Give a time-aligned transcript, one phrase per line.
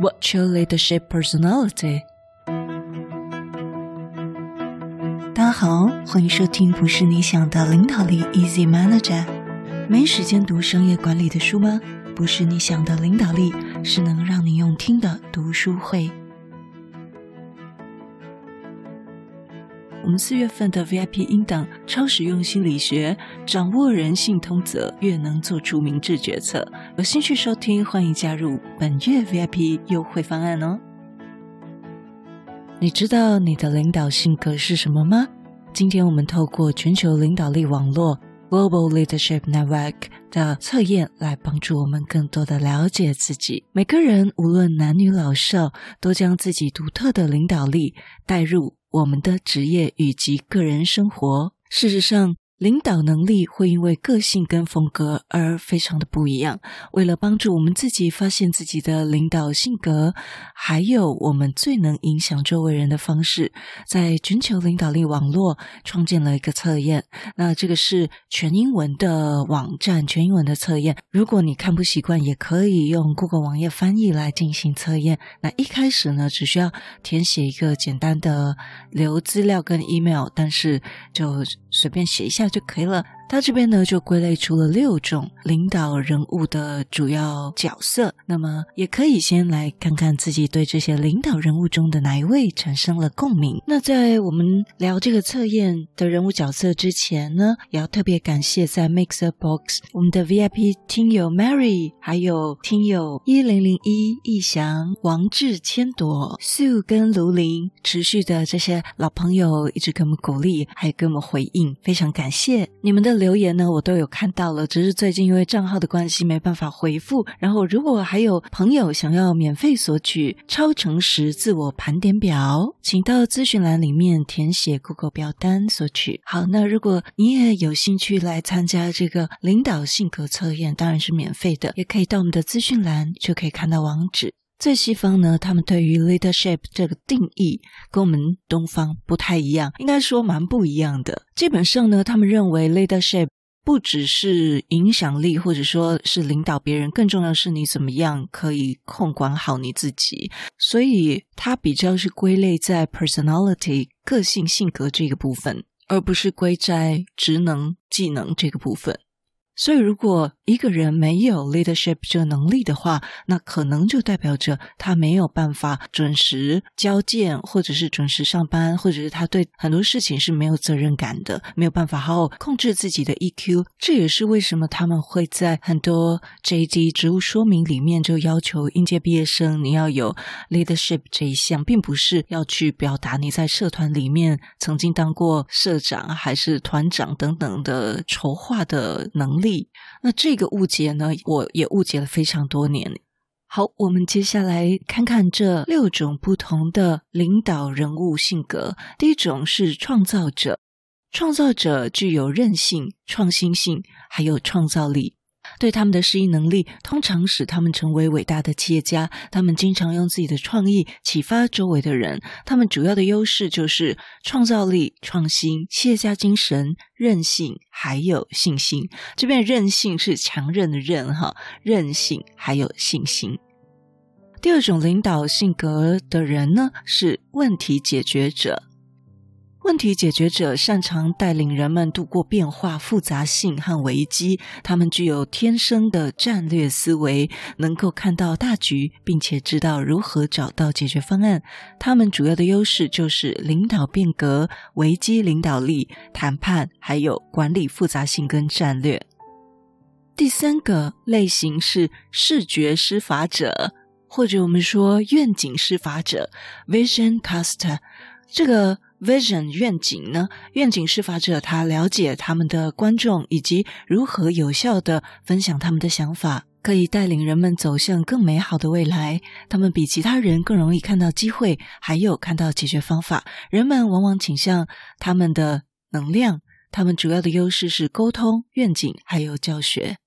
[0.00, 2.02] What's your leadership personality？
[5.32, 9.24] 大家好，欢迎收听不是你想的领导力 Easy Manager。
[9.88, 11.80] 没时间读商业管理的书吗？
[12.16, 13.54] 不是你想的领导力，
[13.84, 16.10] 是能让你用听的读书会。
[20.04, 23.16] 我们四月份的 VIP 音档《超实用心理学》，
[23.50, 26.70] 掌握人性通则，越能做出明智决策。
[26.98, 30.78] 有兴趣收听，欢迎加入本月 VIP 优惠方案哦。
[32.80, 35.26] 你知道你的领导性格是什么吗？
[35.72, 38.20] 今天我们透过全球领导力网络
[38.54, 39.94] Global Leadership Network
[40.30, 43.64] 的测验，来帮助我们更多的了解自己。
[43.72, 51.52] 每个人无论男女老少，都将自己独特的领导力带入我们的职业以及个人生活。
[51.68, 56.60] 事实上，领导能力会因为个性跟风格而非常的不一样。
[56.92, 60.14] 为了帮助我们自己发现自己的领导性格，
[60.54, 63.52] 还有我们最能影响周围人的方式，
[63.88, 67.04] 在全球领导力网络创建了一个测验。
[67.34, 70.96] 那这个是全英文的网站，全英文的测验。
[71.10, 75.18] 如果你看不习惯，也可以用 Google 网页翻译来进行测验。
[75.40, 78.56] 那一开始呢，只需要填写一个简单的
[78.92, 80.80] 留资料跟 email，但是
[81.12, 82.43] 就随便写一下。
[82.48, 83.04] 就可以了。
[83.26, 88.14] 他这边呢，就归类出了六种领导人物的主要角色。
[88.26, 93.60] 那么，也可以先来看看自己对这些领导人物中的哪一位产生了共鸣。
[93.66, 113.13] 那在我们聊这个测验的人物角色之前呢，也要特别感谢在 MixerBox 我们的 VIP 听友 Mary，还有听友一零零一易翔、王志、千朵、Sue 跟卢林，持续的这些老朋友一直给我们鼓励，还给我们回应，非常感谢你们的。
[113.14, 117.24] 留言呢，我都有看到了，只是最近因为账号的关系没办法回复。
[117.38, 126.20] 然后，如果还有朋友想要免费索取超诚实自我盘点表，请到资讯栏里面填写 Google 表单索取。
[126.24, 134.34] 好，那如果你也有兴趣来参加这个领导性格测验，当然是免费的，也可以到我们的资讯栏就可以看到网址。
[134.64, 137.60] 在西方呢，他们对于 leadership 这个定义
[137.90, 141.26] 跟我们东方不太一样，应该说蛮不一样的。
[141.36, 143.28] 基本上呢，他们认为 leadership
[143.62, 150.32] 不只是影响力，或者说是领导别人，更重要的是你怎么样可以控管好你自己。
[150.58, 158.98] 所以它比较是归类在 personality 个性性格这个部分，而不是归在职能技能这个部分。
[159.56, 173.64] 所以，如果一个人没有 leadership 这个能力的话，那可能就代表着他没有办法准时交件，或者是准时上班，或者是他对很多事情是没有责任感的，没有办法好好控制自己的 EQ。
[173.78, 180.16] 这也是为什么他们会在很多 JD 职务说明里面就要求应届毕业生你要有
[180.50, 189.43] leadership 这一项，并不是要去表达你在社团里面曾经当过社长还是团长等等的筹划的能力。
[189.44, 189.68] 力
[190.02, 193.00] 那这个误解呢，我也误解了非常多年。
[193.46, 198.76] 好，我们接下来看看这六种不同的领导人物性格。
[198.98, 200.58] 第一种是创造者，
[201.12, 205.14] 创造者具有韧性、创新性，还有创造力。
[205.58, 209.10] 对他们的适应能力，通常使他们成为伟大的企业家。
[209.30, 212.20] 他们经常用自己的创意启发周围的人。
[212.44, 218.88] 他们主要的优势就是创造力、创新、企业家精神、韧性，还有信心。
[219.16, 223.38] 这边韧性是强韧的韧哈，韧性还有信心。
[224.42, 228.62] 第二种领导性格的人呢，是问题解决者。
[229.64, 234.38] 问题解决者擅长带领人们度过变化、复杂性和危机。
[234.62, 241.42] 他们具有天生的战略思维，能够看到大局，并且知道如何找到解决方案。
[241.80, 249.00] 他们主要的优势就是领导变革、危机领导力、谈判，还有管理复杂性跟战略。
[250.14, 253.72] 第三个类型是视觉施法者，
[254.06, 256.28] 或者我们说愿景施法者
[256.68, 257.78] （Vision Caster）。
[258.30, 258.78] 这个。
[259.04, 260.28] Vision 愿景呢？
[260.54, 269.20] 愿景施法者，他了解他们的观众以及如何有效地分享他们的想法，可以带领人们走向更美好的未来。
[269.50, 273.24] 他们比其他人更容易看到机会，还有看到解决方法。
[273.50, 274.66] 人们往往倾向
[274.98, 276.40] 他们的能量。
[276.70, 279.98] 他们主要的优势是沟通、愿景还有教学。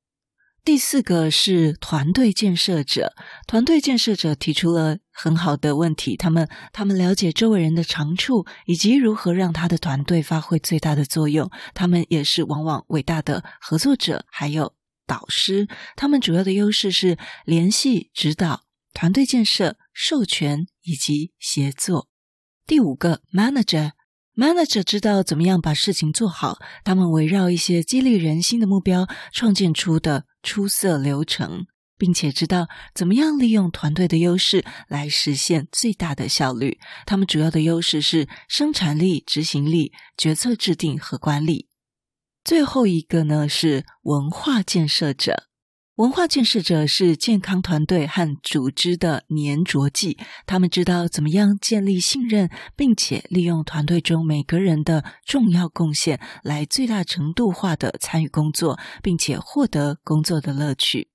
[0.67, 3.13] 第四个是团队建设者，
[3.47, 11.49] 团队建设者提出了很好的问题，他们他们了解周围人的长处，以及如何让他的团队发挥最大的作用。
[11.73, 14.75] 他们也是往往伟大的合作者，还有
[15.05, 15.69] 导师。
[15.95, 22.09] 他们主要的优势是联系、指导、团队建设、授权以及协作。
[22.65, 23.91] 第五个，manager
[24.37, 31.65] manager 知道怎么样把事情做好，他们围绕一些激励人心的目标，创建出的出色流程，
[31.97, 36.77] 并且知道怎么样利用团队的优势来实现最大的效率。
[37.07, 41.67] 他们主要的优势是生产力、执行力、决策制定和管理。
[42.43, 45.47] 最后一个呢，是文化建设者。
[45.97, 50.15] 文化建设者是健康团队和组织的粘着剂，
[50.45, 61.09] 他们知道怎么样建立信任，并且利用团队中每个人的重要贡献来最大程度化的参与工作，并且获得工作的乐趣。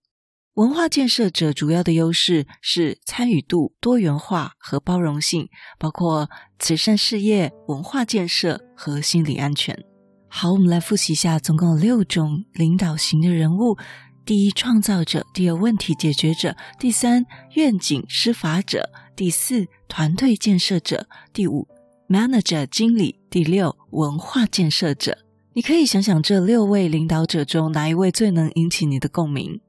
[0.54, 6.28] 文化建设者主要的优势是参与度、多元化和包容性，包括
[6.58, 9.78] 慈善事业、文化建设和心理安全。
[10.28, 13.76] 好，我们来复习一下，总共有六种领导型的人物。
[14.24, 18.80] 第一，创造者；第二，问题解决者；第三，愿景施法者；
[19.16, 21.66] 第四，团队建设者；第五
[22.08, 25.18] ，manager 经理；第六，文化建设者。
[25.54, 29.60] 你可以想想这六位领导者中哪一位最能引起你的共鸣？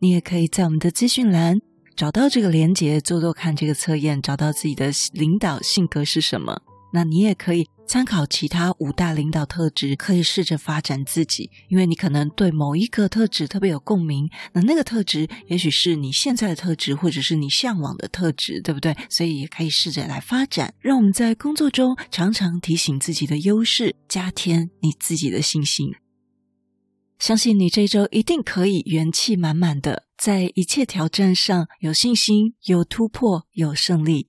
[0.00, 1.60] 你也可以在我们的资讯栏
[1.94, 6.60] 找到这个连结，做做看这个测验，找到自己的领导性格是什么。
[6.94, 7.68] 那你也可以。
[7.86, 14.30] 参考其他五大领导特质，可以试着发展自己，因为你可能对某一个特质特别有共鸣。
[14.54, 18.96] 那那个特质也许是你现在的特质，或者是你向往的特质，对不对？
[19.10, 20.72] 所以也可以试着来发展。
[20.80, 25.92] 让我们在工作中常常提醒自己的优势，加添你自己的信心。
[27.18, 34.28] 相信你这周一定可以元气满满的，在一切挑战上有信心、有突破、有胜利。